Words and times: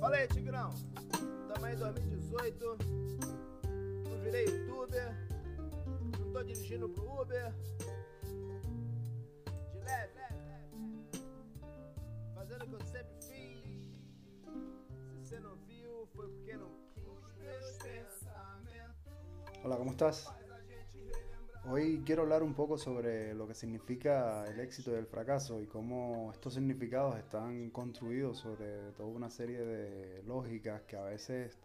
Fala 0.00 0.16
aí, 0.16 0.28
Tigrão. 0.28 0.70
Tamo 1.48 1.66
aí 1.66 1.74
em 1.74 1.78
2018. 1.78 2.78
Não 4.08 4.18
virei 4.22 4.44
youtuber. 4.44 5.12
Não 6.20 6.32
tô 6.32 6.42
dirigindo 6.44 6.88
pro 6.88 7.20
Uber. 7.22 7.52
De 9.72 9.78
leve. 9.80 10.20
Fazendo 12.32 12.62
o 12.62 12.68
que 12.68 12.74
eu 12.74 12.86
sempre 12.86 13.16
fiz. 13.22 13.90
Se 15.02 15.28
você 15.28 15.40
não 15.40 15.56
viu, 15.66 16.06
foi 16.14 16.28
porque 16.28 16.56
não 16.56 16.70
quis. 16.94 17.04
Meus 17.38 17.78
pensamentos. 17.78 18.96
Hola, 19.64 19.76
¿cómo 19.76 19.90
estás? 19.90 20.37
Hoy 21.70 22.02
quiero 22.06 22.22
hablar 22.22 22.42
un 22.42 22.54
poco 22.54 22.78
sobre 22.78 23.34
lo 23.34 23.46
que 23.46 23.54
significa 23.54 24.46
el 24.46 24.58
éxito 24.60 24.90
y 24.92 24.94
el 24.94 25.06
fracaso 25.06 25.60
y 25.60 25.66
cómo 25.66 26.30
estos 26.32 26.54
significados 26.54 27.18
están 27.18 27.68
construidos 27.70 28.38
sobre 28.38 28.92
toda 28.92 29.08
una 29.10 29.28
serie 29.28 29.60
de 29.60 30.22
lógicas 30.22 30.80
que 30.82 30.96
a 30.96 31.02
veces 31.04 31.58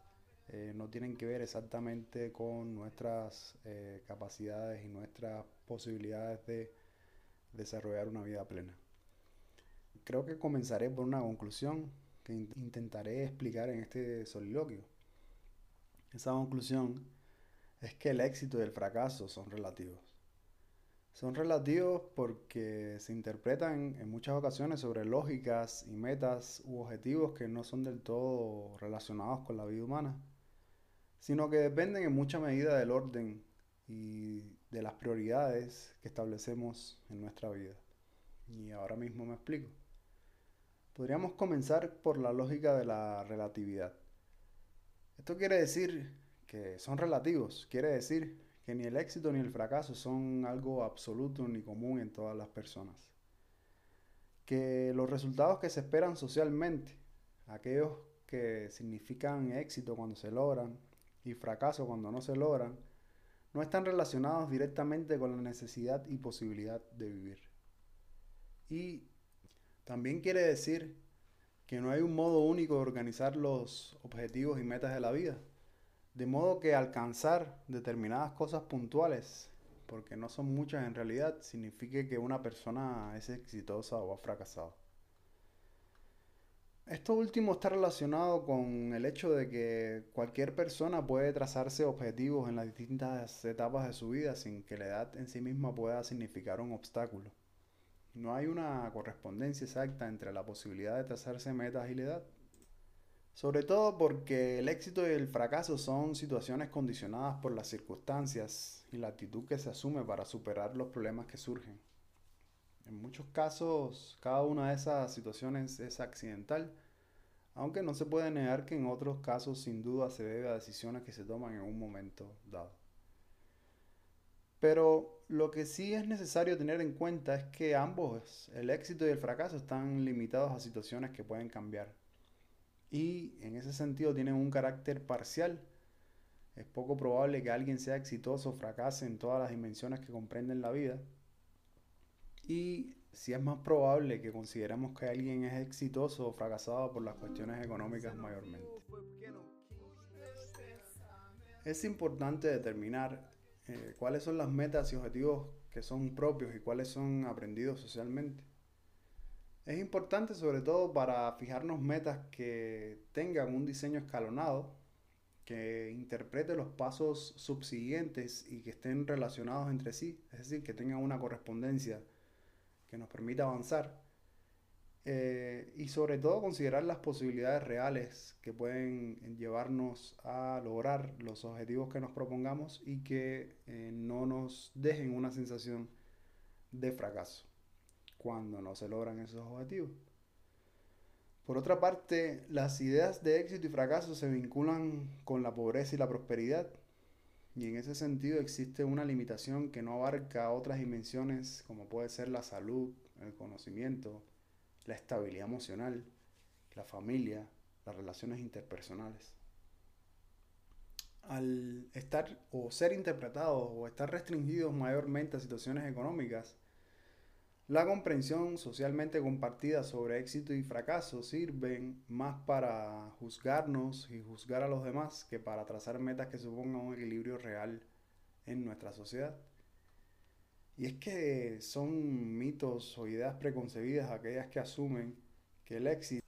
eh, 0.49 0.73
no 0.76 0.89
tienen 0.89 1.16
que 1.16 1.26
ver 1.26 1.41
exactamente 1.41 2.34
con 2.34 2.76
nuestras 2.76 3.57
eh, 3.63 4.03
capacidades 4.05 4.84
y 4.84 4.89
nuestras 4.89 5.45
posibilidades 5.66 6.45
de 6.48 6.73
desarrollar 7.54 8.09
una 8.09 8.23
vida 8.23 8.45
plena. 8.45 8.76
Creo 10.04 10.26
que 10.26 10.38
comenzaré 10.38 10.90
por 10.90 11.05
una 11.05 11.21
conclusión 11.21 11.90
que 12.23 12.34
in- 12.34 12.51
intentaré 12.57 13.23
explicar 13.23 13.70
en 13.70 13.79
este 13.79 14.26
soliloquio. 14.26 14.82
Esa 16.12 16.32
conclusión 16.32 17.05
es 17.84 17.95
que 17.95 18.09
el 18.12 18.21
éxito 18.21 18.59
y 18.59 18.62
el 18.62 18.71
fracaso 18.71 19.27
son 19.27 19.49
relativos. 19.51 19.99
Son 21.12 21.35
relativos 21.35 22.01
porque 22.15 22.98
se 22.99 23.13
interpretan 23.13 23.95
en 23.99 24.09
muchas 24.09 24.35
ocasiones 24.35 24.79
sobre 24.79 25.05
lógicas 25.05 25.85
y 25.87 25.95
metas 25.95 26.61
u 26.65 26.79
objetivos 26.79 27.37
que 27.37 27.48
no 27.48 27.63
son 27.63 27.84
del 27.84 28.01
todo 28.01 28.77
relacionados 28.79 29.41
con 29.45 29.57
la 29.57 29.65
vida 29.65 29.84
humana, 29.84 30.15
sino 31.20 31.49
que 31.49 31.57
dependen 31.57 32.04
en 32.04 32.15
mucha 32.15 32.39
medida 32.39 32.79
del 32.79 32.89
orden 32.89 33.43
y 33.87 34.57
de 34.71 34.81
las 34.81 34.93
prioridades 34.93 35.93
que 36.01 36.07
establecemos 36.07 36.99
en 37.09 37.21
nuestra 37.21 37.51
vida. 37.51 37.76
Y 38.48 38.71
ahora 38.71 38.95
mismo 38.95 39.26
me 39.26 39.35
explico. 39.35 39.70
Podríamos 40.93 41.34
comenzar 41.34 41.93
por 41.98 42.17
la 42.17 42.34
lógica 42.34 42.76
de 42.76 42.85
la 42.85 43.23
relatividad. 43.23 43.93
Esto 45.17 45.37
quiere 45.37 45.57
decir 45.57 46.23
que 46.54 46.77
son 46.77 46.99
relativos, 46.99 47.65
quiere 47.65 47.87
decir 47.87 48.37
que 48.63 48.76
ni 48.76 48.84
el 48.84 48.96
éxito 48.96 49.34
ni 49.34 49.40
el 49.40 49.49
fracaso 49.49 49.96
son 49.96 50.46
algo 50.46 50.84
absoluto 50.84 51.48
ni 51.48 51.63
común 51.63 51.99
en 51.99 52.13
todas 52.13 52.37
las 52.37 52.48
personas. 52.48 53.10
Que 54.45 54.93
los 54.93 55.10
resultados 55.10 55.57
que 55.57 55.71
se 55.71 55.79
esperan 55.79 56.15
socialmente, 56.15 56.95
aquellos 57.48 57.93
que 58.27 58.70
significan 58.70 59.51
éxito 59.51 59.95
cuando 59.95 60.15
se 60.15 60.29
logran 60.29 60.77
y 61.23 61.34
fracaso 61.34 61.87
cuando 61.87 62.12
no 62.12 62.21
se 62.21 62.35
logran, 62.35 62.77
no 63.54 63.63
están 63.63 63.84
relacionados 63.84 64.51
directamente 64.51 65.17
con 65.17 65.35
la 65.35 65.41
necesidad 65.41 66.06
y 66.06 66.19
posibilidad 66.19 66.88
de 66.91 67.09
vivir. 67.09 67.40
Y 68.69 69.07
también 69.85 70.22
quiere 70.22 70.41
decir 70.41 71.01
que 71.66 71.81
no 71.81 71.90
hay 71.90 72.03
un 72.03 72.13
modo 72.13 72.41
único 72.41 72.75
de 72.75 72.81
organizar 72.81 73.35
los 73.38 73.97
objetivos 74.03 74.59
y 74.59 74.63
metas 74.63 74.94
de 74.94 74.99
la 74.99 75.11
vida. 75.11 75.35
De 76.13 76.25
modo 76.25 76.59
que 76.59 76.75
alcanzar 76.75 77.63
determinadas 77.68 78.34
cosas 78.34 78.63
puntuales, 78.63 79.50
porque 79.88 80.16
no 80.16 80.29
son 80.29 80.53
muchas 80.53 80.85
en 80.85 80.96
realidad, 80.96 81.41
signifique 81.41 82.07
que 82.07 82.18
una 82.18 82.41
persona 82.41 83.13
es 83.18 83.29
exitosa 83.29 83.97
o 83.97 84.13
ha 84.13 84.18
fracasado. 84.18 84.75
Esto 86.85 87.13
último 87.13 87.53
está 87.53 87.69
relacionado 87.69 88.46
con 88.46 88.94
el 88.94 89.06
hecho 89.06 89.31
de 89.31 89.47
que 89.50 90.03
cualquier 90.13 90.53
persona 90.53 91.07
puede 91.07 91.31
trazarse 91.31 91.85
objetivos 91.85 92.50
en 92.50 92.57
las 92.57 92.66
distintas 92.66 93.44
etapas 93.46 93.88
de 93.88 93.94
su 93.94 94.09
vida 94.09 94.35
sin 94.35 94.63
que 94.63 94.78
la 94.78 94.85
edad 94.85 95.16
en 95.16 95.28
sí 95.28 95.40
misma 95.40 95.73
pueda 95.73 96.03
significar 96.03 96.59
un 96.59 96.73
obstáculo. 96.73 97.31
No 98.13 98.35
hay 98.35 98.47
una 98.47 98.90
correspondencia 98.94 99.66
exacta 99.66 100.07
entre 100.07 100.34
la 100.34 100.46
posibilidad 100.46 100.97
de 100.97 101.06
trazarse 101.06 101.53
metas 101.53 101.90
y 101.90 101.96
la 101.96 102.03
edad. 102.03 102.23
Sobre 103.33 103.63
todo 103.63 103.97
porque 103.97 104.59
el 104.59 104.69
éxito 104.69 105.07
y 105.07 105.11
el 105.11 105.27
fracaso 105.27 105.77
son 105.79 106.16
situaciones 106.16 106.69
condicionadas 106.69 107.38
por 107.41 107.51
las 107.51 107.67
circunstancias 107.67 108.85
y 108.91 108.97
la 108.97 109.07
actitud 109.07 109.45
que 109.45 109.57
se 109.57 109.71
asume 109.71 110.03
para 110.03 110.23
superar 110.23 110.77
los 110.77 110.89
problemas 110.89 111.25
que 111.25 111.38
surgen. 111.38 111.79
En 112.85 113.01
muchos 113.01 113.25
casos, 113.31 114.19
cada 114.22 114.43
una 114.43 114.69
de 114.69 114.75
esas 114.75 115.13
situaciones 115.13 115.79
es 115.79 115.99
accidental, 115.99 116.72
aunque 117.55 117.81
no 117.81 117.95
se 117.95 118.05
puede 118.05 118.29
negar 118.29 118.66
que 118.66 118.75
en 118.75 118.85
otros 118.85 119.19
casos 119.22 119.61
sin 119.61 119.81
duda 119.81 120.11
se 120.11 120.23
debe 120.23 120.49
a 120.49 120.53
decisiones 120.53 121.01
que 121.01 121.11
se 121.11 121.23
toman 121.23 121.55
en 121.55 121.61
un 121.61 121.79
momento 121.79 122.35
dado. 122.45 122.72
Pero 124.59 125.23
lo 125.27 125.49
que 125.49 125.66
sí 125.66 125.93
es 125.93 126.07
necesario 126.07 126.57
tener 126.57 126.81
en 126.81 126.93
cuenta 126.93 127.35
es 127.35 127.45
que 127.45 127.75
ambos, 127.75 128.49
el 128.53 128.69
éxito 128.69 129.07
y 129.07 129.09
el 129.09 129.17
fracaso, 129.17 129.57
están 129.57 130.05
limitados 130.05 130.51
a 130.51 130.59
situaciones 130.59 131.11
que 131.11 131.23
pueden 131.23 131.49
cambiar 131.49 132.03
y 132.93 133.35
en 133.41 133.55
ese 133.55 133.73
sentido 133.73 134.13
tienen 134.13 134.35
un 134.35 134.51
carácter 134.51 135.03
parcial. 135.03 135.59
Es 136.55 136.67
poco 136.67 136.95
probable 136.95 137.41
que 137.41 137.49
alguien 137.49 137.79
sea 137.79 137.95
exitoso 137.95 138.51
o 138.51 138.53
fracase 138.53 139.07
en 139.07 139.17
todas 139.17 139.41
las 139.41 139.49
dimensiones 139.49 139.99
que 139.99 140.11
comprenden 140.11 140.61
la 140.61 140.69
vida. 140.69 141.01
Y 142.43 142.95
si 143.11 143.33
es 143.33 143.41
más 143.41 143.57
probable 143.63 144.21
que 144.21 144.31
consideremos 144.31 144.95
que 144.97 145.07
alguien 145.07 145.43
es 145.43 145.53
exitoso 145.53 146.27
o 146.27 146.33
fracasado 146.33 146.91
por 146.91 147.01
las 147.03 147.15
cuestiones 147.15 147.65
económicas 147.65 148.15
mayormente. 148.15 148.67
Es 151.65 151.83
importante 151.85 152.47
determinar 152.47 153.27
eh, 153.69 153.95
cuáles 153.97 154.21
son 154.21 154.37
las 154.37 154.49
metas 154.49 154.93
y 154.93 154.97
objetivos 154.97 155.47
que 155.71 155.81
son 155.81 156.13
propios 156.13 156.53
y 156.53 156.59
cuáles 156.59 156.89
son 156.89 157.25
aprendidos 157.25 157.79
socialmente. 157.79 158.43
Es 159.66 159.79
importante 159.79 160.34
sobre 160.34 160.62
todo 160.62 160.91
para 160.94 161.31
fijarnos 161.34 161.79
metas 161.79 162.19
que 162.31 163.06
tengan 163.13 163.56
un 163.56 163.66
diseño 163.66 164.00
escalonado, 164.00 164.75
que 165.46 165.90
interprete 165.91 166.56
los 166.56 166.68
pasos 166.69 167.34
subsiguientes 167.38 168.46
y 168.50 168.62
que 168.62 168.72
estén 168.72 169.07
relacionados 169.07 169.72
entre 169.72 169.94
sí, 169.94 170.22
es 170.34 170.40
decir, 170.40 170.63
que 170.63 170.73
tengan 170.73 170.97
una 170.97 171.19
correspondencia 171.19 172.02
que 172.90 172.97
nos 172.97 173.07
permita 173.07 173.44
avanzar. 173.44 174.03
Eh, 175.06 175.73
y 175.78 175.88
sobre 175.90 176.18
todo 176.18 176.41
considerar 176.41 176.84
las 176.84 176.97
posibilidades 177.00 177.63
reales 177.63 178.38
que 178.41 178.53
pueden 178.53 179.38
llevarnos 179.38 180.18
a 180.23 180.62
lograr 180.63 181.13
los 181.19 181.44
objetivos 181.46 181.91
que 181.91 182.00
nos 182.00 182.12
propongamos 182.12 182.81
y 182.85 183.03
que 183.03 183.57
eh, 183.68 183.91
no 183.94 184.25
nos 184.25 184.72
dejen 184.75 185.13
una 185.13 185.31
sensación 185.31 185.90
de 186.72 186.91
fracaso 186.94 187.53
cuando 188.23 188.61
no 188.61 188.73
se 188.73 188.88
logran 188.88 189.19
esos 189.19 189.45
objetivos. 189.45 189.91
Por 191.45 191.57
otra 191.57 191.81
parte, 191.81 192.45
las 192.50 192.79
ideas 192.79 193.22
de 193.22 193.41
éxito 193.41 193.67
y 193.67 193.69
fracaso 193.69 194.16
se 194.16 194.29
vinculan 194.29 195.09
con 195.25 195.44
la 195.44 195.53
pobreza 195.53 195.94
y 195.94 195.97
la 196.00 196.07
prosperidad, 196.07 196.67
y 197.53 197.67
en 197.67 197.75
ese 197.75 197.94
sentido 197.94 198.39
existe 198.39 198.85
una 198.85 199.03
limitación 199.03 199.69
que 199.69 199.84
no 199.84 199.95
abarca 199.95 200.50
otras 200.51 200.79
dimensiones 200.79 201.64
como 201.67 201.87
puede 201.87 202.09
ser 202.09 202.29
la 202.29 202.41
salud, 202.41 202.93
el 203.22 203.35
conocimiento, 203.35 204.23
la 204.85 204.96
estabilidad 204.96 205.47
emocional, 205.47 206.05
la 206.75 206.85
familia, 206.85 207.47
las 207.85 207.96
relaciones 207.96 208.40
interpersonales. 208.40 209.34
Al 211.23 211.90
estar 211.93 212.40
o 212.52 212.72
ser 212.72 212.93
interpretados 212.93 213.70
o 213.70 213.85
estar 213.85 214.09
restringidos 214.09 214.73
mayormente 214.73 215.37
a 215.37 215.40
situaciones 215.41 215.90
económicas, 215.90 216.55
la 217.67 217.85
comprensión 217.85 218.57
socialmente 218.57 219.21
compartida 219.21 219.83
sobre 219.83 220.19
éxito 220.19 220.53
y 220.53 220.63
fracaso 220.63 221.23
sirven 221.23 222.03
más 222.09 222.41
para 222.45 223.09
juzgarnos 223.19 224.09
y 224.11 224.21
juzgar 224.21 224.63
a 224.63 224.67
los 224.67 224.83
demás 224.83 225.25
que 225.29 225.39
para 225.39 225.65
trazar 225.65 225.99
metas 225.99 226.27
que 226.27 226.37
supongan 226.37 226.81
un 226.81 226.93
equilibrio 226.93 227.37
real 227.37 227.81
en 228.45 228.65
nuestra 228.65 228.91
sociedad. 228.91 229.35
Y 230.75 230.87
es 230.87 230.93
que 230.95 231.61
son 231.61 232.37
mitos 232.37 232.97
o 232.97 233.07
ideas 233.07 233.35
preconcebidas 233.35 234.11
aquellas 234.11 234.47
que 234.47 234.59
asumen 234.59 235.15
que 235.63 235.77
el 235.77 235.87
éxito 235.87 236.25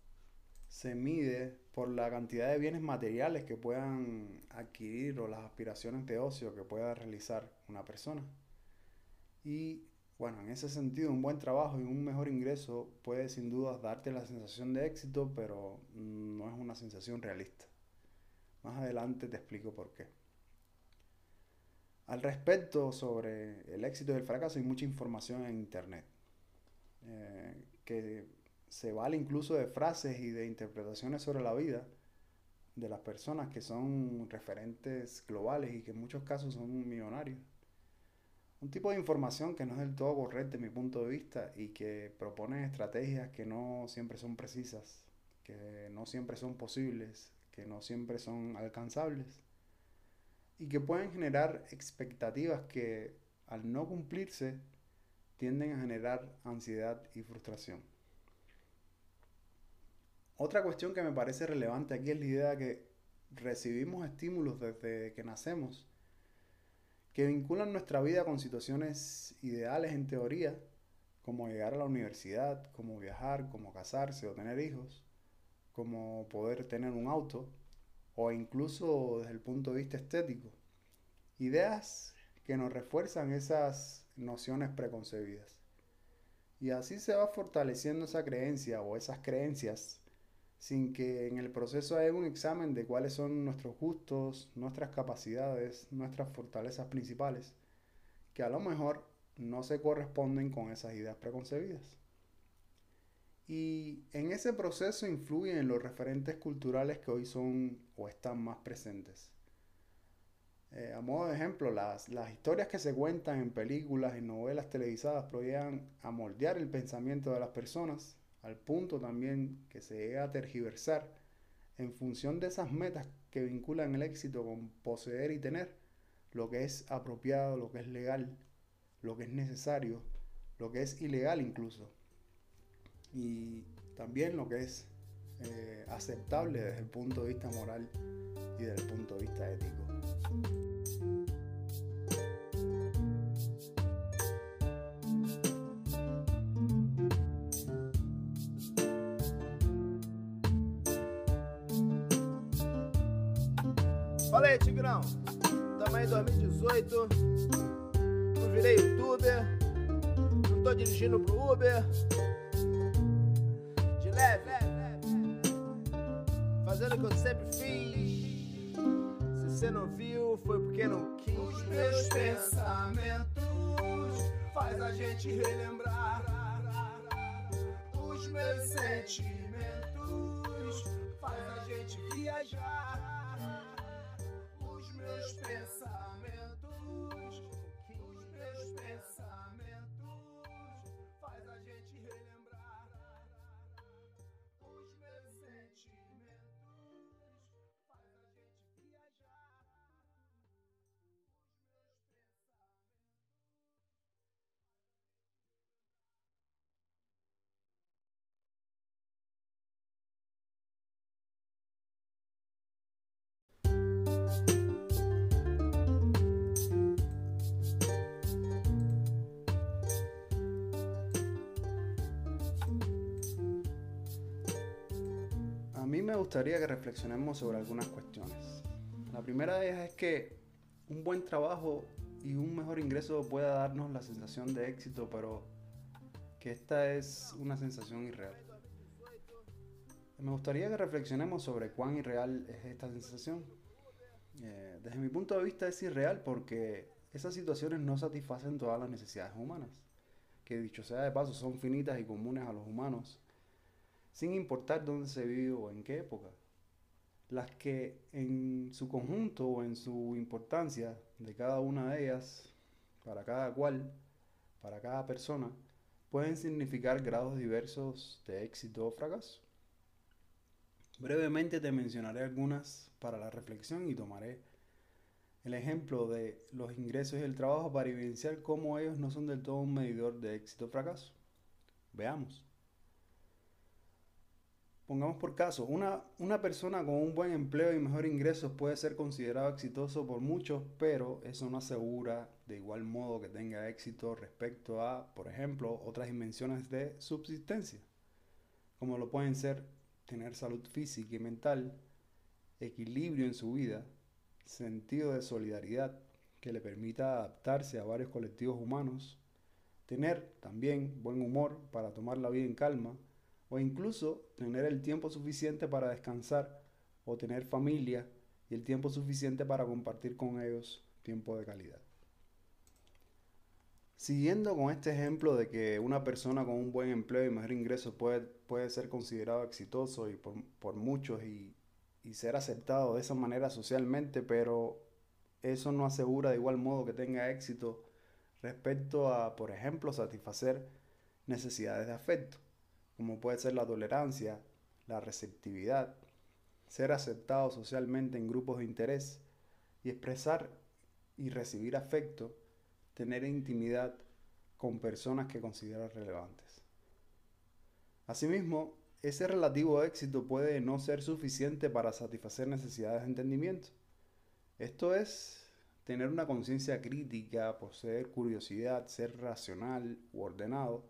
se 0.69 0.95
mide 0.95 1.57
por 1.73 1.89
la 1.89 2.09
cantidad 2.09 2.49
de 2.49 2.59
bienes 2.59 2.81
materiales 2.81 3.43
que 3.43 3.57
puedan 3.57 4.45
adquirir 4.51 5.19
o 5.19 5.27
las 5.27 5.41
aspiraciones 5.41 6.05
de 6.05 6.19
ocio 6.19 6.55
que 6.55 6.63
pueda 6.63 6.93
realizar 6.95 7.51
una 7.67 7.83
persona. 7.83 8.23
Y 9.43 9.83
bueno, 10.17 10.41
en 10.41 10.49
ese 10.49 10.69
sentido, 10.69 11.11
un 11.11 11.21
buen 11.21 11.39
trabajo 11.39 11.79
y 11.79 11.83
un 11.83 12.03
mejor 12.03 12.29
ingreso 12.29 12.89
puede 13.03 13.27
sin 13.29 13.49
duda 13.49 13.77
darte 13.77 14.11
la 14.11 14.25
sensación 14.25 14.73
de 14.73 14.85
éxito, 14.85 15.31
pero 15.35 15.81
no 15.93 16.47
es 16.47 16.57
una 16.57 16.75
sensación 16.75 17.21
realista. 17.21 17.65
Más 18.63 18.77
adelante 18.77 19.27
te 19.27 19.37
explico 19.37 19.73
por 19.73 19.91
qué. 19.91 20.07
Al 22.07 22.21
respecto 22.21 22.91
sobre 22.91 23.61
el 23.73 23.83
éxito 23.83 24.13
y 24.13 24.15
el 24.15 24.23
fracaso 24.23 24.59
hay 24.59 24.65
mucha 24.65 24.85
información 24.85 25.45
en 25.45 25.57
internet, 25.57 26.05
eh, 27.07 27.55
que 27.83 28.27
se 28.69 28.91
vale 28.91 29.17
incluso 29.17 29.55
de 29.55 29.67
frases 29.67 30.19
y 30.19 30.29
de 30.29 30.45
interpretaciones 30.45 31.23
sobre 31.23 31.41
la 31.43 31.53
vida 31.53 31.85
de 32.75 32.89
las 32.89 32.99
personas 32.99 33.49
que 33.49 33.61
son 33.61 34.29
referentes 34.29 35.23
globales 35.27 35.73
y 35.73 35.81
que 35.81 35.91
en 35.91 35.99
muchos 35.99 36.23
casos 36.23 36.53
son 36.53 36.87
millonarios. 36.87 37.39
Un 38.65 38.71
tipo 38.71 38.89
de 38.89 38.97
información 38.97 39.53
que 39.53 39.63
no 39.63 39.73
es 39.73 39.77
del 39.77 39.93
todo 39.93 40.15
correcta 40.15 40.55
en 40.55 40.63
mi 40.63 40.69
punto 40.69 41.03
de 41.03 41.11
vista 41.11 41.53
y 41.55 41.67
que 41.67 42.11
propone 42.17 42.65
estrategias 42.65 43.29
que 43.29 43.45
no 43.45 43.85
siempre 43.87 44.17
son 44.17 44.35
precisas, 44.35 45.05
que 45.43 45.87
no 45.91 46.07
siempre 46.07 46.35
son 46.35 46.57
posibles, 46.57 47.31
que 47.51 47.67
no 47.67 47.83
siempre 47.83 48.17
son 48.17 48.57
alcanzables 48.57 49.43
y 50.57 50.67
que 50.67 50.79
pueden 50.79 51.11
generar 51.11 51.63
expectativas 51.69 52.61
que 52.61 53.19
al 53.45 53.71
no 53.71 53.87
cumplirse 53.87 54.59
tienden 55.37 55.73
a 55.73 55.81
generar 55.81 56.35
ansiedad 56.43 57.03
y 57.13 57.21
frustración. 57.21 57.83
Otra 60.37 60.63
cuestión 60.63 60.95
que 60.95 61.03
me 61.03 61.11
parece 61.11 61.45
relevante 61.45 61.93
aquí 61.93 62.09
es 62.09 62.17
la 62.17 62.25
idea 62.25 62.49
de 62.55 62.57
que 62.57 62.87
recibimos 63.29 64.07
estímulos 64.07 64.59
desde 64.59 65.13
que 65.13 65.23
nacemos 65.23 65.87
que 67.15 67.25
vinculan 67.25 67.71
nuestra 67.71 68.01
vida 68.01 68.25
con 68.25 68.39
situaciones 68.39 69.35
ideales 69.41 69.93
en 69.93 70.05
teoría, 70.05 70.59
como 71.21 71.47
llegar 71.47 71.73
a 71.73 71.77
la 71.77 71.85
universidad, 71.85 72.69
como 72.73 72.99
viajar, 72.99 73.49
como 73.49 73.71
casarse 73.71 74.27
o 74.27 74.33
tener 74.33 74.59
hijos, 74.59 75.01
como 75.71 76.27
poder 76.27 76.65
tener 76.67 76.91
un 76.91 77.07
auto, 77.07 77.49
o 78.15 78.33
incluso 78.33 79.19
desde 79.19 79.31
el 79.31 79.39
punto 79.39 79.71
de 79.71 79.77
vista 79.77 79.95
estético. 79.95 80.51
Ideas 81.39 82.13
que 82.43 82.57
nos 82.57 82.73
refuerzan 82.73 83.31
esas 83.31 84.05
nociones 84.17 84.69
preconcebidas. 84.71 85.55
Y 86.59 86.71
así 86.71 86.99
se 86.99 87.15
va 87.15 87.27
fortaleciendo 87.27 88.05
esa 88.05 88.25
creencia 88.25 88.81
o 88.81 88.97
esas 88.97 89.19
creencias 89.19 90.01
sin 90.59 90.93
que 90.93 91.27
en 91.27 91.37
el 91.37 91.51
proceso 91.51 91.97
haya 91.97 92.13
un 92.13 92.25
examen 92.25 92.73
de 92.73 92.85
cuáles 92.85 93.13
son 93.13 93.45
nuestros 93.45 93.77
gustos, 93.77 94.49
nuestras 94.55 94.89
capacidades, 94.89 95.87
nuestras 95.91 96.29
fortalezas 96.29 96.87
principales, 96.87 97.53
que 98.33 98.43
a 98.43 98.49
lo 98.49 98.59
mejor 98.59 99.03
no 99.37 99.63
se 99.63 99.81
corresponden 99.81 100.51
con 100.51 100.71
esas 100.71 100.93
ideas 100.93 101.17
preconcebidas. 101.17 101.97
Y 103.47 104.03
en 104.13 104.31
ese 104.31 104.53
proceso 104.53 105.05
influyen 105.05 105.67
los 105.67 105.81
referentes 105.81 106.35
culturales 106.37 106.97
que 106.99 107.11
hoy 107.11 107.25
son 107.25 107.77
o 107.95 108.07
están 108.07 108.43
más 108.43 108.57
presentes. 108.57 109.29
Eh, 110.71 110.93
a 110.93 111.01
modo 111.01 111.27
de 111.27 111.35
ejemplo, 111.35 111.71
las, 111.71 112.09
las 112.09 112.31
historias 112.31 112.67
que 112.67 112.79
se 112.79 112.93
cuentan 112.93 113.39
en 113.39 113.51
películas 113.51 114.17
y 114.17 114.21
novelas 114.21 114.69
televisadas 114.69 115.25
proyectan 115.25 115.87
a 116.01 116.11
moldear 116.11 116.57
el 116.57 116.67
pensamiento 116.67 117.31
de 117.31 117.39
las 117.39 117.49
personas 117.49 118.17
al 118.45 118.55
punto 118.55 118.99
también 118.99 119.65
que 119.69 119.81
se 119.81 119.95
llega 119.95 120.23
a 120.23 120.31
tergiversar 120.31 121.11
en 121.79 121.91
función 121.91 122.39
de 122.39 122.47
esas 122.47 122.71
metas 122.71 123.07
que 123.31 123.43
vinculan 123.43 123.95
el 123.95 124.03
éxito 124.03 124.45
con 124.45 124.69
poseer 124.83 125.31
y 125.31 125.39
tener 125.39 125.75
lo 126.31 126.49
que 126.49 126.63
es 126.63 126.85
apropiado, 126.91 127.57
lo 127.57 127.71
que 127.71 127.79
es 127.79 127.87
legal, 127.87 128.37
lo 129.01 129.17
que 129.17 129.23
es 129.23 129.31
necesario, 129.31 129.99
lo 130.59 130.71
que 130.71 130.83
es 130.83 131.01
ilegal 131.01 131.41
incluso. 131.41 131.89
Y 133.13 133.63
también 133.97 134.37
lo 134.37 134.47
que 134.47 134.59
es 134.59 134.85
eh, 135.41 135.85
aceptable 135.89 136.61
desde 136.61 136.79
el 136.79 136.85
punto 136.85 137.23
de 137.23 137.33
vista 137.33 137.49
moral 137.49 137.89
y 138.59 138.63
desde 138.63 138.83
el 138.83 138.89
punto 138.89 139.15
de 139.15 139.21
vista 139.21 139.51
ético. 139.51 139.84
Fala 154.35 154.47
aí, 154.47 154.57
Tigrão. 154.57 154.99
Tamo 155.79 155.97
em 155.97 156.07
2018. 156.07 157.07
Não 158.37 158.51
virei 158.51 158.75
youtuber. 158.75 159.45
Não 160.51 160.61
tô 160.61 160.73
dirigindo 160.73 161.21
pro 161.21 161.53
Uber. 161.53 161.81
De 164.01 164.11
leve. 164.11 164.51
Fazendo 166.65 166.95
o 166.95 166.99
que 166.99 167.05
eu 167.05 167.11
sempre 167.13 167.45
fiz. 167.45 168.75
Se 168.75 169.57
você 169.57 169.71
não 169.71 169.87
viu, 169.95 170.37
foi 170.45 170.59
porque 170.59 170.85
não 170.85 171.15
quis. 171.15 171.39
Os 171.39 171.65
meus 171.67 172.09
pensamentos 172.09 173.39
faz 174.53 174.81
a 174.81 174.91
gente 174.91 175.31
relembrar 175.31 176.21
os 177.93 178.27
meus 178.27 178.63
sentimentos 178.65 179.45
faz 181.21 181.39
a 181.57 181.63
gente 181.69 181.97
viajar 182.13 183.14
me 226.15 226.21
gustaría 226.21 226.57
que 226.59 226.67
reflexionemos 226.67 227.39
sobre 227.39 227.57
algunas 227.57 227.87
cuestiones. 227.87 228.63
La 229.11 229.21
primera 229.21 229.57
de 229.57 229.67
ellas 229.67 229.89
es 229.89 229.95
que 229.95 230.39
un 230.87 231.03
buen 231.03 231.25
trabajo 231.25 231.83
y 232.23 232.35
un 232.35 232.55
mejor 232.55 232.79
ingreso 232.79 233.27
pueda 233.27 233.55
darnos 233.55 233.91
la 233.91 234.01
sensación 234.01 234.53
de 234.53 234.69
éxito, 234.69 235.09
pero 235.09 235.43
que 236.39 236.53
esta 236.53 236.93
es 236.93 237.35
una 237.37 237.57
sensación 237.57 238.07
irreal. 238.07 238.33
Me 240.19 240.31
gustaría 240.31 240.69
que 240.69 240.77
reflexionemos 240.77 241.43
sobre 241.43 241.71
cuán 241.71 241.97
irreal 241.97 242.45
es 242.47 242.63
esta 242.63 242.87
sensación. 242.87 243.43
Eh, 244.41 244.79
desde 244.81 244.97
mi 244.97 245.09
punto 245.09 245.37
de 245.37 245.43
vista 245.43 245.67
es 245.67 245.83
irreal 245.83 246.21
porque 246.23 246.93
esas 247.11 247.33
situaciones 247.33 247.81
no 247.81 247.97
satisfacen 247.97 248.57
todas 248.57 248.79
las 248.79 248.89
necesidades 248.89 249.33
humanas, 249.35 249.69
que 250.45 250.61
dicho 250.61 250.81
sea 250.81 251.01
de 251.01 251.11
paso 251.11 251.33
son 251.33 251.59
finitas 251.59 251.99
y 251.99 252.05
comunes 252.05 252.47
a 252.47 252.53
los 252.53 252.65
humanos 252.65 253.19
sin 254.15 254.33
importar 254.33 254.85
dónde 254.85 255.09
se 255.09 255.25
vive 255.25 255.51
o 255.51 255.69
en 255.69 255.83
qué 255.83 255.97
época. 255.97 256.29
Las 257.29 257.51
que 257.57 257.99
en 258.13 258.73
su 258.73 258.87
conjunto 258.87 259.45
o 259.45 259.63
en 259.63 259.75
su 259.75 260.15
importancia 260.15 260.97
de 261.19 261.35
cada 261.35 261.59
una 261.59 261.93
de 261.93 262.05
ellas, 262.05 262.49
para 263.03 263.25
cada 263.25 263.53
cual, 263.53 263.91
para 264.61 264.79
cada 264.79 265.05
persona, 265.05 265.51
pueden 266.09 266.37
significar 266.37 267.03
grados 267.03 267.37
diversos 267.37 268.23
de 268.25 268.45
éxito 268.45 268.87
o 268.87 268.91
fracaso. 268.91 269.41
Brevemente 270.97 271.59
te 271.59 271.73
mencionaré 271.73 272.23
algunas 272.23 272.89
para 272.99 273.17
la 273.17 273.29
reflexión 273.29 273.89
y 273.89 273.95
tomaré 273.95 274.39
el 275.43 275.55
ejemplo 275.55 276.07
de 276.07 276.41
los 276.53 276.71
ingresos 276.77 277.19
y 277.19 277.23
el 277.23 277.35
trabajo 277.35 277.69
para 277.69 277.89
evidenciar 277.89 278.41
cómo 278.41 278.79
ellos 278.79 278.97
no 278.97 279.11
son 279.11 279.27
del 279.27 279.43
todo 279.43 279.57
un 279.57 279.73
medidor 279.73 280.21
de 280.21 280.35
éxito 280.35 280.65
o 280.65 280.69
fracaso. 280.69 281.11
Veamos. 281.91 282.45
Pongamos 284.87 285.17
por 285.17 285.33
caso, 285.33 285.65
una, 285.65 286.03
una 286.19 286.41
persona 286.41 286.77
con 286.85 286.93
un 286.93 287.15
buen 287.15 287.31
empleo 287.31 287.73
y 287.73 287.79
mejor 287.79 288.05
ingresos 288.05 288.51
puede 288.51 288.77
ser 288.77 288.95
considerado 288.95 289.49
exitoso 289.49 290.05
por 290.05 290.21
muchos, 290.21 290.61
pero 290.77 291.21
eso 291.23 291.49
no 291.49 291.57
asegura 291.57 292.29
de 292.45 292.57
igual 292.57 292.83
modo 292.83 293.19
que 293.19 293.27
tenga 293.27 293.67
éxito 293.67 294.13
respecto 294.13 294.83
a, 294.83 295.11
por 295.15 295.27
ejemplo, 295.27 295.81
otras 295.83 296.07
dimensiones 296.07 296.69
de 296.69 296.95
subsistencia, 296.99 297.79
como 298.77 298.99
lo 298.99 299.09
pueden 299.09 299.35
ser 299.35 299.65
tener 300.05 300.35
salud 300.35 300.63
física 300.67 301.15
y 301.15 301.19
mental, 301.19 301.73
equilibrio 302.59 303.25
en 303.25 303.33
su 303.33 303.53
vida, 303.53 303.83
sentido 304.45 305.13
de 305.13 305.23
solidaridad 305.23 305.99
que 306.39 306.53
le 306.53 306.61
permita 306.61 307.13
adaptarse 307.13 307.79
a 307.79 307.83
varios 307.83 308.09
colectivos 308.09 308.61
humanos, 308.61 309.19
tener 309.87 310.35
también 310.41 311.01
buen 311.01 311.23
humor 311.23 311.59
para 311.71 311.91
tomar 311.91 312.19
la 312.19 312.29
vida 312.29 312.45
en 312.45 312.53
calma, 312.53 312.95
o 313.49 313.59
incluso 313.59 314.25
tener 314.37 314.65
el 314.65 314.81
tiempo 314.81 315.09
suficiente 315.09 315.67
para 315.67 315.89
descansar 315.89 316.61
o 317.05 317.17
tener 317.17 317.45
familia 317.45 318.07
y 318.49 318.55
el 318.55 318.63
tiempo 318.63 318.89
suficiente 318.89 319.45
para 319.45 319.65
compartir 319.65 320.17
con 320.17 320.41
ellos 320.41 320.83
tiempo 321.03 321.37
de 321.37 321.45
calidad. 321.45 321.79
Siguiendo 323.97 324.55
con 324.55 324.71
este 324.71 324.91
ejemplo 324.91 325.35
de 325.35 325.47
que 325.47 325.79
una 325.79 326.03
persona 326.03 326.43
con 326.43 326.55
un 326.55 326.71
buen 326.71 326.89
empleo 326.89 327.25
y 327.25 327.29
mejor 327.29 327.51
ingreso 327.51 327.97
puede, 327.97 328.21
puede 328.21 328.69
ser 328.69 328.89
considerado 328.89 329.43
exitoso 329.43 330.09
y 330.09 330.15
por, 330.15 330.35
por 330.59 330.75
muchos 330.75 331.23
y, 331.23 331.55
y 332.03 332.13
ser 332.13 332.35
aceptado 332.35 332.95
de 332.95 333.01
esa 333.01 333.15
manera 333.15 333.49
socialmente, 333.49 334.21
pero 334.21 334.79
eso 335.41 335.71
no 335.71 335.85
asegura 335.85 336.31
de 336.31 336.35
igual 336.35 336.57
modo 336.57 336.85
que 336.85 336.93
tenga 336.93 337.31
éxito 337.31 337.83
respecto 338.41 339.13
a, 339.13 339.35
por 339.35 339.51
ejemplo, 339.51 339.91
satisfacer 339.91 340.67
necesidades 341.25 341.87
de 341.87 341.93
afecto, 341.93 342.37
como 342.97 343.19
puede 343.19 343.37
ser 343.37 343.53
la 343.53 343.65
tolerancia, 343.65 344.39
la 344.87 344.99
receptividad, 344.99 345.95
ser 346.67 346.91
aceptado 346.91 347.51
socialmente 347.51 348.17
en 348.17 348.27
grupos 348.27 348.59
de 348.59 348.65
interés 348.65 349.19
y 349.83 349.89
expresar 349.89 350.49
y 351.17 351.29
recibir 351.29 351.75
afecto, 351.75 352.35
tener 352.93 353.23
intimidad 353.23 353.95
con 354.57 354.79
personas 354.79 355.27
que 355.27 355.41
consideras 355.41 355.93
relevantes. 355.93 356.61
Asimismo, 358.07 358.73
ese 359.01 359.27
relativo 359.27 359.83
éxito 359.83 360.25
puede 360.25 360.61
no 360.61 360.79
ser 360.79 361.01
suficiente 361.01 361.69
para 361.69 361.93
satisfacer 361.93 362.47
necesidades 362.47 363.01
de 363.03 363.09
entendimiento. 363.09 363.69
Esto 364.57 364.95
es 364.95 365.45
tener 365.83 366.07
una 366.09 366.25
conciencia 366.25 366.81
crítica, 366.81 367.59
poseer 367.59 368.09
curiosidad, 368.09 368.87
ser 368.87 369.17
racional 369.21 369.99
u 370.13 370.23
ordenado, 370.23 370.83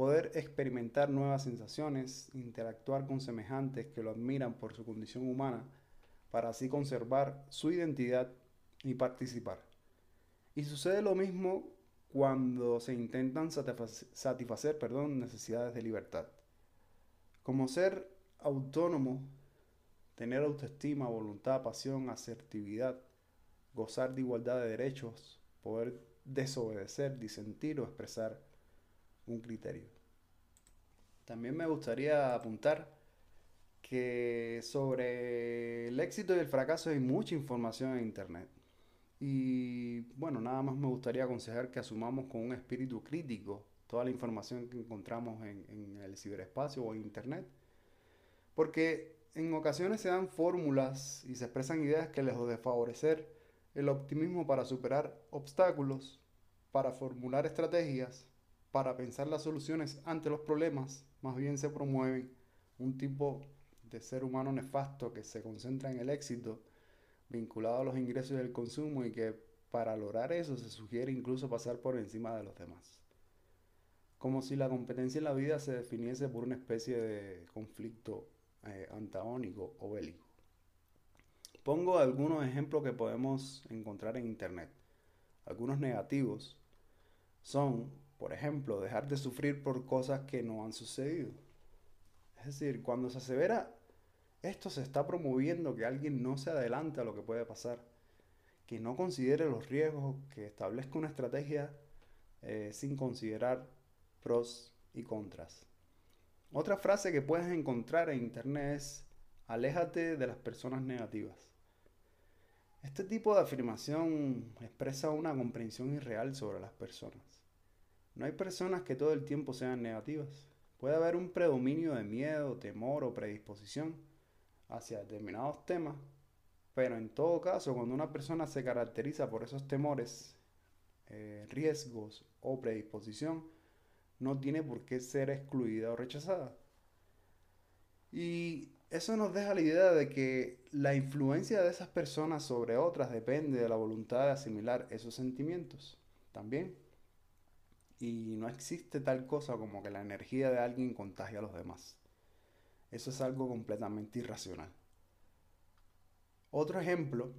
poder 0.00 0.32
experimentar 0.34 1.10
nuevas 1.10 1.42
sensaciones, 1.42 2.30
interactuar 2.32 3.06
con 3.06 3.20
semejantes 3.20 3.88
que 3.88 4.02
lo 4.02 4.12
admiran 4.12 4.54
por 4.54 4.72
su 4.72 4.82
condición 4.82 5.28
humana, 5.28 5.62
para 6.30 6.48
así 6.48 6.70
conservar 6.70 7.44
su 7.50 7.70
identidad 7.70 8.32
y 8.82 8.94
participar. 8.94 9.58
Y 10.54 10.64
sucede 10.64 11.02
lo 11.02 11.14
mismo 11.14 11.68
cuando 12.08 12.80
se 12.80 12.94
intentan 12.94 13.50
satisfacer, 13.50 14.78
perdón, 14.78 15.20
necesidades 15.20 15.74
de 15.74 15.82
libertad. 15.82 16.24
Como 17.42 17.68
ser 17.68 18.10
autónomo, 18.38 19.20
tener 20.14 20.42
autoestima, 20.42 21.08
voluntad, 21.08 21.62
pasión, 21.62 22.08
asertividad, 22.08 22.98
gozar 23.74 24.14
de 24.14 24.22
igualdad 24.22 24.62
de 24.62 24.70
derechos, 24.70 25.42
poder 25.62 26.00
desobedecer, 26.24 27.18
disentir 27.18 27.80
o 27.80 27.84
expresar 27.84 28.48
un 29.32 29.40
criterio. 29.40 29.88
También 31.24 31.56
me 31.56 31.66
gustaría 31.66 32.34
apuntar 32.34 33.00
que 33.82 34.60
sobre 34.62 35.88
el 35.88 35.98
éxito 36.00 36.34
y 36.34 36.38
el 36.38 36.46
fracaso 36.46 36.90
hay 36.90 37.00
mucha 37.00 37.34
información 37.34 37.98
en 37.98 38.04
Internet. 38.04 38.48
Y 39.18 40.00
bueno, 40.16 40.40
nada 40.40 40.62
más 40.62 40.76
me 40.76 40.86
gustaría 40.86 41.24
aconsejar 41.24 41.70
que 41.70 41.78
asumamos 41.78 42.26
con 42.26 42.40
un 42.40 42.52
espíritu 42.52 43.02
crítico 43.02 43.66
toda 43.86 44.04
la 44.04 44.10
información 44.10 44.68
que 44.68 44.78
encontramos 44.78 45.44
en, 45.44 46.00
el 46.00 46.16
ciberespacio 46.16 46.84
o 46.84 46.94
en 46.94 47.02
Internet. 47.02 47.44
Porque 48.54 49.16
en 49.34 49.52
ocasiones 49.52 50.00
se 50.00 50.08
dan 50.08 50.28
fórmulas 50.28 51.24
y 51.26 51.34
se 51.34 51.44
expresan 51.44 51.82
ideas 51.82 52.08
que 52.08 52.22
lejos 52.22 52.48
de 52.48 52.56
favorecer 52.56 53.28
el 53.74 53.88
optimismo 53.88 54.46
para 54.46 54.64
superar 54.64 55.20
obstáculos, 55.30 56.20
para 56.70 56.92
formular 56.92 57.46
estrategias, 57.46 58.29
para 58.72 58.96
pensar 58.96 59.26
las 59.26 59.42
soluciones 59.42 60.00
ante 60.04 60.30
los 60.30 60.40
problemas, 60.40 61.04
más 61.22 61.36
bien 61.36 61.58
se 61.58 61.70
promueven 61.70 62.32
un 62.78 62.96
tipo 62.96 63.42
de 63.82 64.00
ser 64.00 64.24
humano 64.24 64.52
nefasto 64.52 65.12
que 65.12 65.24
se 65.24 65.42
concentra 65.42 65.90
en 65.90 65.98
el 65.98 66.10
éxito 66.10 66.62
vinculado 67.28 67.80
a 67.80 67.84
los 67.84 67.98
ingresos 67.98 68.32
y 68.32 68.40
el 68.40 68.52
consumo 68.52 69.04
y 69.04 69.12
que 69.12 69.34
para 69.70 69.96
lograr 69.96 70.32
eso 70.32 70.56
se 70.56 70.68
sugiere 70.68 71.12
incluso 71.12 71.48
pasar 71.48 71.78
por 71.78 71.96
encima 71.96 72.36
de 72.36 72.44
los 72.44 72.56
demás 72.56 73.00
como 74.20 74.42
si 74.42 74.54
la 74.54 74.68
competencia 74.68 75.16
en 75.16 75.24
la 75.24 75.32
vida 75.32 75.58
se 75.58 75.72
definiese 75.72 76.28
por 76.28 76.44
una 76.44 76.54
especie 76.54 76.94
de 76.94 77.46
conflicto 77.54 78.28
eh, 78.66 78.86
antagónico 78.92 79.76
o 79.78 79.92
bélico. 79.92 80.26
Pongo 81.62 81.98
algunos 81.98 82.46
ejemplos 82.46 82.84
que 82.84 82.92
podemos 82.92 83.64
encontrar 83.70 84.18
en 84.18 84.26
Internet. 84.26 84.68
Algunos 85.46 85.78
negativos 85.78 86.58
son, 87.40 87.90
por 88.20 88.32
ejemplo, 88.32 88.80
dejar 88.80 89.08
de 89.08 89.16
sufrir 89.16 89.64
por 89.64 89.84
cosas 89.84 90.20
que 90.20 90.44
no 90.44 90.64
han 90.64 90.72
sucedido. 90.72 91.32
Es 92.38 92.46
decir, 92.46 92.82
cuando 92.82 93.10
se 93.10 93.18
asevera 93.18 93.74
esto 94.42 94.70
se 94.70 94.82
está 94.82 95.06
promoviendo 95.06 95.74
que 95.74 95.84
alguien 95.84 96.22
no 96.22 96.38
se 96.38 96.50
adelante 96.50 97.00
a 97.00 97.04
lo 97.04 97.14
que 97.14 97.20
puede 97.20 97.44
pasar, 97.44 97.78
que 98.66 98.80
no 98.80 98.96
considere 98.96 99.44
los 99.44 99.68
riesgos, 99.68 100.16
que 100.34 100.46
establezca 100.46 100.98
una 100.98 101.08
estrategia 101.08 101.74
eh, 102.42 102.70
sin 102.72 102.96
considerar 102.96 103.68
pros 104.22 104.72
y 104.94 105.02
contras. 105.02 105.66
Otra 106.52 106.78
frase 106.78 107.12
que 107.12 107.20
puedes 107.20 107.46
encontrar 107.48 108.08
en 108.08 108.22
internet 108.22 108.76
es 108.76 109.04
aléjate 109.46 110.16
de 110.16 110.26
las 110.26 110.36
personas 110.36 110.80
negativas. 110.80 111.50
Este 112.82 113.04
tipo 113.04 113.34
de 113.34 113.42
afirmación 113.42 114.54
expresa 114.62 115.10
una 115.10 115.36
comprensión 115.36 115.92
irreal 115.92 116.34
sobre 116.34 116.60
las 116.60 116.72
personas. 116.72 117.39
No 118.20 118.26
hay 118.26 118.32
personas 118.32 118.82
que 118.82 118.96
todo 118.96 119.14
el 119.14 119.24
tiempo 119.24 119.54
sean 119.54 119.80
negativas. 119.80 120.28
Puede 120.76 120.94
haber 120.94 121.16
un 121.16 121.30
predominio 121.30 121.94
de 121.94 122.04
miedo, 122.04 122.58
temor 122.58 123.02
o 123.02 123.14
predisposición 123.14 123.96
hacia 124.68 124.98
determinados 124.98 125.64
temas, 125.64 125.96
pero 126.74 126.98
en 126.98 127.08
todo 127.08 127.40
caso, 127.40 127.74
cuando 127.74 127.94
una 127.94 128.12
persona 128.12 128.46
se 128.46 128.62
caracteriza 128.62 129.30
por 129.30 129.42
esos 129.42 129.66
temores, 129.66 130.36
eh, 131.06 131.46
riesgos 131.48 132.26
o 132.42 132.60
predisposición, 132.60 133.42
no 134.18 134.38
tiene 134.38 134.62
por 134.62 134.84
qué 134.84 135.00
ser 135.00 135.30
excluida 135.30 135.90
o 135.90 135.96
rechazada. 135.96 136.54
Y 138.12 138.68
eso 138.90 139.16
nos 139.16 139.32
deja 139.32 139.54
la 139.54 139.62
idea 139.62 139.92
de 139.92 140.10
que 140.10 140.58
la 140.72 140.94
influencia 140.94 141.62
de 141.62 141.70
esas 141.70 141.88
personas 141.88 142.42
sobre 142.42 142.76
otras 142.76 143.10
depende 143.10 143.62
de 143.62 143.68
la 143.70 143.76
voluntad 143.76 144.26
de 144.26 144.32
asimilar 144.32 144.86
esos 144.90 145.14
sentimientos 145.14 145.96
también. 146.32 146.89
Y 148.00 148.34
no 148.36 148.48
existe 148.48 149.00
tal 149.00 149.26
cosa 149.26 149.56
como 149.56 149.82
que 149.82 149.90
la 149.90 150.00
energía 150.00 150.50
de 150.50 150.58
alguien 150.58 150.94
contagie 150.94 151.38
a 151.38 151.42
los 151.42 151.54
demás. 151.54 151.96
Eso 152.90 153.10
es 153.10 153.20
algo 153.20 153.48
completamente 153.48 154.18
irracional. 154.18 154.72
Otro 156.50 156.80
ejemplo 156.80 157.32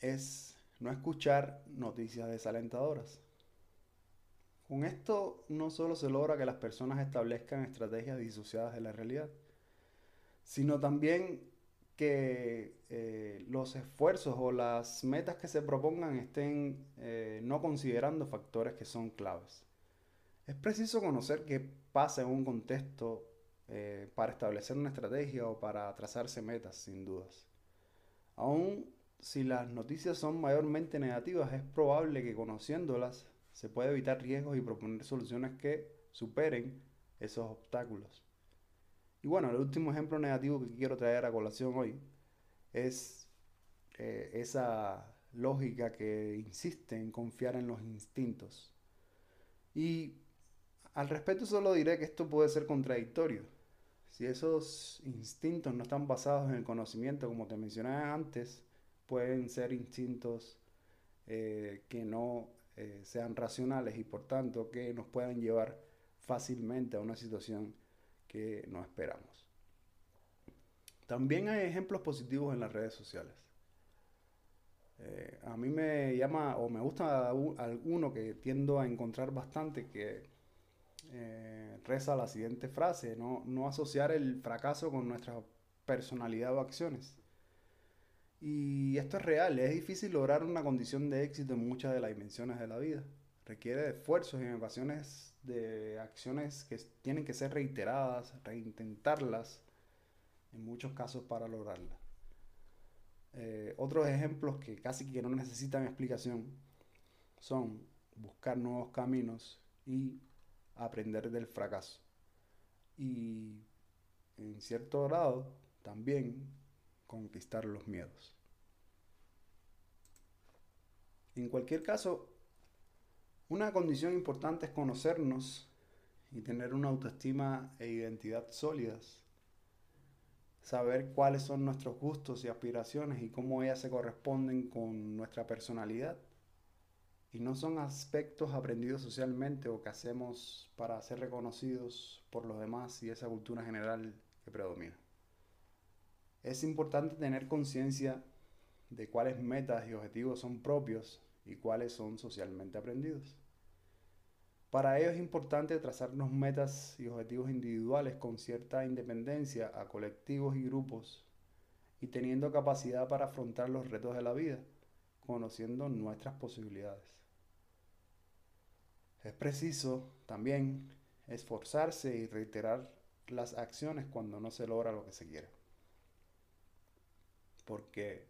es 0.00 0.56
no 0.80 0.90
escuchar 0.90 1.62
noticias 1.68 2.28
desalentadoras. 2.28 3.20
Con 4.66 4.84
esto 4.84 5.44
no 5.48 5.70
solo 5.70 5.94
se 5.94 6.10
logra 6.10 6.36
que 6.36 6.46
las 6.46 6.56
personas 6.56 7.06
establezcan 7.06 7.64
estrategias 7.64 8.18
disociadas 8.18 8.74
de 8.74 8.80
la 8.80 8.92
realidad, 8.92 9.28
sino 10.42 10.80
también 10.80 11.40
que 11.96 12.76
eh, 12.90 13.44
los 13.48 13.76
esfuerzos 13.76 14.34
o 14.38 14.50
las 14.50 15.04
metas 15.04 15.36
que 15.36 15.48
se 15.48 15.62
propongan 15.62 16.18
estén 16.18 16.84
eh, 16.98 17.40
no 17.44 17.62
considerando 17.62 18.26
factores 18.26 18.74
que 18.74 18.84
son 18.84 19.10
claves. 19.10 19.62
Es 20.46 20.54
preciso 20.54 21.00
conocer 21.00 21.44
qué 21.44 21.60
pasa 21.92 22.22
en 22.22 22.28
un 22.28 22.44
contexto 22.44 23.26
eh, 23.68 24.10
para 24.14 24.32
establecer 24.32 24.76
una 24.76 24.90
estrategia 24.90 25.46
o 25.48 25.58
para 25.58 25.94
trazarse 25.96 26.40
metas, 26.40 26.76
sin 26.76 27.04
dudas. 27.04 27.48
Aún 28.36 28.94
si 29.18 29.42
las 29.42 29.68
noticias 29.68 30.18
son 30.18 30.40
mayormente 30.40 30.98
negativas, 30.98 31.52
es 31.52 31.62
probable 31.62 32.22
que 32.22 32.34
conociéndolas 32.34 33.26
se 33.52 33.68
puede 33.68 33.90
evitar 33.90 34.22
riesgos 34.22 34.56
y 34.56 34.60
proponer 34.60 35.02
soluciones 35.04 35.58
que 35.58 35.90
superen 36.12 36.80
esos 37.18 37.50
obstáculos. 37.50 38.22
Y 39.22 39.28
bueno, 39.28 39.50
el 39.50 39.56
último 39.56 39.90
ejemplo 39.90 40.18
negativo 40.18 40.60
que 40.60 40.74
quiero 40.76 40.96
traer 40.96 41.24
a 41.24 41.32
colación 41.32 41.74
hoy 41.74 41.98
es 42.72 43.28
eh, 43.98 44.30
esa 44.34 45.12
lógica 45.32 45.92
que 45.92 46.36
insiste 46.36 46.96
en 46.96 47.10
confiar 47.10 47.56
en 47.56 47.66
los 47.66 47.82
instintos. 47.82 48.72
Y 49.74 50.14
al 50.96 51.10
respecto 51.10 51.44
solo 51.44 51.74
diré 51.74 51.98
que 51.98 52.06
esto 52.06 52.26
puede 52.26 52.48
ser 52.48 52.66
contradictorio. 52.66 53.42
Si 54.10 54.24
esos 54.24 55.02
instintos 55.04 55.74
no 55.74 55.82
están 55.82 56.08
basados 56.08 56.48
en 56.48 56.56
el 56.56 56.64
conocimiento, 56.64 57.28
como 57.28 57.46
te 57.46 57.54
mencioné 57.58 57.90
antes, 57.90 58.62
pueden 59.06 59.50
ser 59.50 59.74
instintos 59.74 60.56
eh, 61.26 61.82
que 61.90 62.02
no 62.02 62.48
eh, 62.76 63.02
sean 63.04 63.36
racionales 63.36 63.98
y 63.98 64.04
por 64.04 64.26
tanto 64.26 64.70
que 64.70 64.94
nos 64.94 65.06
puedan 65.06 65.38
llevar 65.38 65.78
fácilmente 66.20 66.96
a 66.96 67.00
una 67.00 67.14
situación 67.14 67.74
que 68.26 68.64
no 68.68 68.80
esperamos. 68.82 69.44
También 71.06 71.50
hay 71.50 71.66
ejemplos 71.66 72.00
positivos 72.00 72.54
en 72.54 72.60
las 72.60 72.72
redes 72.72 72.94
sociales. 72.94 73.34
Eh, 75.00 75.40
a 75.44 75.58
mí 75.58 75.68
me 75.68 76.16
llama 76.16 76.56
o 76.56 76.70
me 76.70 76.80
gusta 76.80 77.28
alguno 77.28 78.14
que 78.14 78.32
tiendo 78.32 78.80
a 78.80 78.86
encontrar 78.86 79.30
bastante 79.30 79.88
que 79.88 80.35
eh, 81.12 81.78
reza 81.84 82.16
la 82.16 82.26
siguiente 82.26 82.68
frase, 82.68 83.16
no, 83.16 83.42
no 83.46 83.68
asociar 83.68 84.12
el 84.12 84.40
fracaso 84.40 84.90
con 84.90 85.08
nuestra 85.08 85.40
personalidad 85.84 86.54
o 86.54 86.60
acciones. 86.60 87.16
Y 88.40 88.98
esto 88.98 89.16
es 89.16 89.24
real, 89.24 89.58
es 89.58 89.72
difícil 89.72 90.12
lograr 90.12 90.44
una 90.44 90.62
condición 90.62 91.08
de 91.10 91.24
éxito 91.24 91.54
en 91.54 91.68
muchas 91.68 91.94
de 91.94 92.00
las 92.00 92.10
dimensiones 92.10 92.58
de 92.58 92.66
la 92.66 92.78
vida. 92.78 93.02
Requiere 93.46 93.90
esfuerzos 93.90 94.40
y 94.40 94.44
en 94.44 94.60
de 95.44 96.00
acciones 96.00 96.64
que 96.64 96.76
tienen 97.02 97.24
que 97.24 97.32
ser 97.32 97.54
reiteradas, 97.54 98.34
reintentarlas, 98.44 99.62
en 100.52 100.64
muchos 100.64 100.92
casos 100.92 101.24
para 101.24 101.48
lograrla. 101.48 101.96
Eh, 103.34 103.74
otros 103.76 104.06
ejemplos 104.08 104.56
que 104.56 104.76
casi 104.76 105.10
que 105.12 105.22
no 105.22 105.28
necesitan 105.28 105.84
explicación 105.84 106.46
son 107.38 107.86
buscar 108.16 108.56
nuevos 108.56 108.90
caminos 108.90 109.60
y 109.84 110.20
aprender 110.76 111.30
del 111.30 111.46
fracaso. 111.46 112.00
Y 112.96 113.60
en 114.38 114.60
cierto 114.60 115.04
grado 115.04 115.52
también 115.82 116.46
conquistar 117.06 117.64
los 117.64 117.86
miedos. 117.86 118.34
En 121.34 121.48
cualquier 121.48 121.82
caso, 121.82 122.28
una 123.48 123.72
condición 123.72 124.12
importante 124.14 124.66
es 124.66 124.72
conocernos 124.72 125.70
y 126.32 126.40
tener 126.40 126.74
una 126.74 126.88
autoestima 126.88 127.74
e 127.78 127.88
identidad 127.88 128.50
sólidas. 128.50 129.22
Saber 130.62 131.12
cuáles 131.14 131.42
son 131.42 131.64
nuestros 131.64 131.98
gustos 132.00 132.44
y 132.44 132.48
aspiraciones 132.48 133.22
y 133.22 133.30
cómo 133.30 133.62
ellas 133.62 133.80
se 133.80 133.90
corresponden 133.90 134.68
con 134.68 135.16
nuestra 135.16 135.46
personalidad. 135.46 136.16
Y 137.36 137.38
no 137.38 137.54
son 137.54 137.78
aspectos 137.78 138.54
aprendidos 138.54 139.02
socialmente 139.02 139.68
o 139.68 139.82
que 139.82 139.90
hacemos 139.90 140.72
para 140.74 141.02
ser 141.02 141.20
reconocidos 141.20 142.24
por 142.30 142.46
los 142.46 142.58
demás 142.58 143.02
y 143.02 143.10
esa 143.10 143.28
cultura 143.28 143.62
general 143.62 144.14
que 144.42 144.50
predomina. 144.50 144.96
Es 146.42 146.64
importante 146.64 147.16
tener 147.16 147.46
conciencia 147.46 148.24
de 148.88 149.10
cuáles 149.10 149.38
metas 149.38 149.86
y 149.86 149.92
objetivos 149.92 150.40
son 150.40 150.62
propios 150.62 151.22
y 151.44 151.56
cuáles 151.56 151.92
son 151.92 152.16
socialmente 152.16 152.78
aprendidos. 152.78 153.36
Para 154.70 154.98
ello 154.98 155.10
es 155.10 155.18
importante 155.18 155.78
trazarnos 155.78 156.32
metas 156.32 156.98
y 156.98 157.08
objetivos 157.08 157.50
individuales 157.50 158.14
con 158.14 158.38
cierta 158.38 158.86
independencia 158.86 159.72
a 159.74 159.88
colectivos 159.88 160.56
y 160.56 160.64
grupos 160.64 161.22
y 162.00 162.06
teniendo 162.06 162.50
capacidad 162.50 163.06
para 163.10 163.26
afrontar 163.26 163.68
los 163.68 163.90
retos 163.90 164.16
de 164.16 164.22
la 164.22 164.32
vida, 164.32 164.58
conociendo 165.26 165.90
nuestras 165.90 166.32
posibilidades. 166.36 167.16
Es 169.26 169.32
preciso 169.32 170.08
también 170.26 170.88
esforzarse 171.26 172.16
y 172.16 172.26
reiterar 172.28 172.88
las 173.26 173.54
acciones 173.54 174.06
cuando 174.06 174.38
no 174.38 174.52
se 174.52 174.68
logra 174.68 174.92
lo 174.92 175.04
que 175.04 175.12
se 175.12 175.26
quiere. 175.26 175.48
Porque 177.64 178.28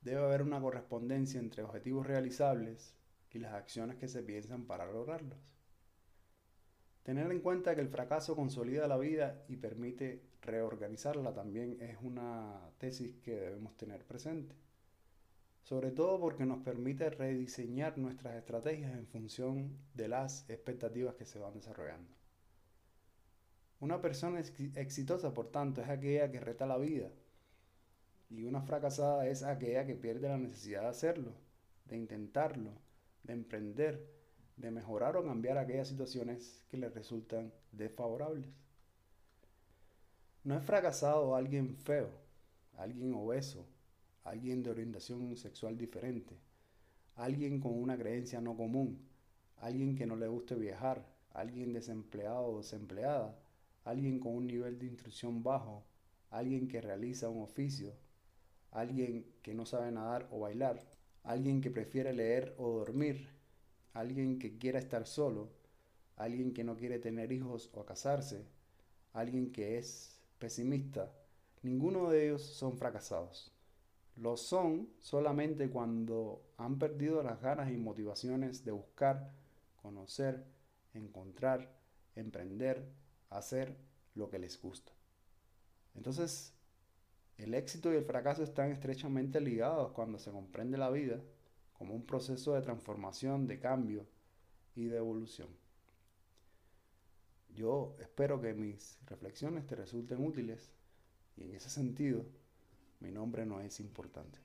debe 0.00 0.22
haber 0.22 0.40
una 0.40 0.58
correspondencia 0.58 1.38
entre 1.38 1.62
objetivos 1.62 2.06
realizables 2.06 2.94
y 3.30 3.40
las 3.40 3.52
acciones 3.52 3.98
que 3.98 4.08
se 4.08 4.22
piensan 4.22 4.64
para 4.64 4.90
lograrlos. 4.90 5.38
Tener 7.02 7.30
en 7.30 7.40
cuenta 7.40 7.74
que 7.74 7.82
el 7.82 7.90
fracaso 7.90 8.34
consolida 8.34 8.88
la 8.88 8.96
vida 8.96 9.44
y 9.48 9.56
permite 9.56 10.22
reorganizarla 10.40 11.34
también 11.34 11.76
es 11.82 11.98
una 12.00 12.70
tesis 12.78 13.16
que 13.22 13.36
debemos 13.36 13.76
tener 13.76 14.02
presente. 14.06 14.54
Sobre 15.62 15.90
todo 15.90 16.20
porque 16.20 16.44
nos 16.44 16.62
permite 16.62 17.08
rediseñar 17.10 17.96
nuestras 17.96 18.34
estrategias 18.34 18.92
en 18.92 19.06
función 19.06 19.78
de 19.94 20.08
las 20.08 20.48
expectativas 20.50 21.14
que 21.14 21.24
se 21.24 21.38
van 21.38 21.54
desarrollando. 21.54 22.10
Una 23.80 24.00
persona 24.00 24.40
exitosa, 24.40 25.34
por 25.34 25.50
tanto, 25.50 25.80
es 25.80 25.88
aquella 25.88 26.30
que 26.30 26.40
reta 26.40 26.66
la 26.66 26.78
vida 26.78 27.10
y 28.30 28.44
una 28.44 28.62
fracasada 28.62 29.26
es 29.26 29.42
aquella 29.42 29.84
que 29.84 29.94
pierde 29.94 30.28
la 30.28 30.38
necesidad 30.38 30.82
de 30.82 30.88
hacerlo, 30.88 31.32
de 31.84 31.96
intentarlo, 31.96 32.70
de 33.24 33.34
emprender, 33.34 34.08
de 34.56 34.70
mejorar 34.70 35.16
o 35.16 35.24
cambiar 35.24 35.58
aquellas 35.58 35.88
situaciones 35.88 36.64
que 36.70 36.78
le 36.78 36.88
resultan 36.88 37.52
desfavorables. 37.72 38.48
No 40.44 40.56
es 40.56 40.64
fracasado 40.64 41.36
alguien 41.36 41.76
feo, 41.76 42.08
alguien 42.78 43.12
obeso, 43.14 43.66
alguien 44.24 44.62
de 44.62 44.70
orientación 44.70 45.36
sexual 45.36 45.76
diferente, 45.76 46.36
alguien 47.16 47.60
con 47.60 47.72
una 47.72 47.96
creencia 47.96 48.40
no 48.40 48.56
común, 48.56 48.98
alguien 49.56 49.94
que 49.96 50.06
no 50.06 50.16
le 50.16 50.28
guste 50.28 50.54
viajar, 50.54 51.06
alguien 51.32 51.72
desempleado 51.72 52.46
o 52.46 52.58
desempleada, 52.58 53.38
alguien 53.84 54.18
con 54.18 54.34
un 54.34 54.46
nivel 54.46 54.78
de 54.78 54.86
instrucción 54.86 55.42
bajo, 55.42 55.84
alguien 56.30 56.68
que 56.68 56.80
realiza 56.80 57.28
un 57.28 57.42
oficio, 57.42 57.92
alguien 58.70 59.26
que 59.42 59.54
no 59.54 59.66
sabe 59.66 59.90
nadar 59.92 60.28
o 60.30 60.40
bailar, 60.40 60.80
alguien 61.24 61.60
que 61.60 61.70
prefiere 61.70 62.12
leer 62.12 62.54
o 62.58 62.70
dormir, 62.70 63.28
alguien 63.92 64.38
que 64.38 64.56
quiera 64.56 64.78
estar 64.78 65.06
solo, 65.06 65.50
alguien 66.16 66.54
que 66.54 66.64
no 66.64 66.76
quiere 66.76 66.98
tener 66.98 67.32
hijos 67.32 67.70
o 67.74 67.84
casarse, 67.84 68.44
alguien 69.12 69.52
que 69.52 69.78
es 69.78 70.20
pesimista, 70.38 71.12
ninguno 71.62 72.10
de 72.10 72.26
ellos 72.26 72.42
son 72.42 72.76
fracasados. 72.76 73.52
Lo 74.16 74.36
son 74.36 74.88
solamente 75.00 75.70
cuando 75.70 76.42
han 76.58 76.78
perdido 76.78 77.22
las 77.22 77.40
ganas 77.40 77.70
y 77.70 77.76
motivaciones 77.76 78.64
de 78.64 78.72
buscar, 78.72 79.32
conocer, 79.80 80.44
encontrar, 80.92 81.72
emprender, 82.14 82.86
hacer 83.30 83.76
lo 84.14 84.28
que 84.28 84.38
les 84.38 84.60
gusta. 84.60 84.92
Entonces, 85.94 86.54
el 87.38 87.54
éxito 87.54 87.92
y 87.92 87.96
el 87.96 88.04
fracaso 88.04 88.42
están 88.42 88.70
estrechamente 88.70 89.40
ligados 89.40 89.92
cuando 89.92 90.18
se 90.18 90.30
comprende 90.30 90.76
la 90.78 90.90
vida 90.90 91.20
como 91.72 91.94
un 91.94 92.04
proceso 92.04 92.54
de 92.54 92.62
transformación, 92.62 93.46
de 93.46 93.58
cambio 93.58 94.06
y 94.76 94.84
de 94.84 94.98
evolución. 94.98 95.48
Yo 97.54 97.96
espero 97.98 98.40
que 98.40 98.54
mis 98.54 98.98
reflexiones 99.06 99.66
te 99.66 99.74
resulten 99.74 100.24
útiles 100.24 100.70
y 101.36 101.44
en 101.44 101.54
ese 101.54 101.68
sentido 101.68 102.24
mi 103.02 103.10
nombre 103.10 103.44
no 103.44 103.60
es 103.60 103.80
importante. 103.80 104.38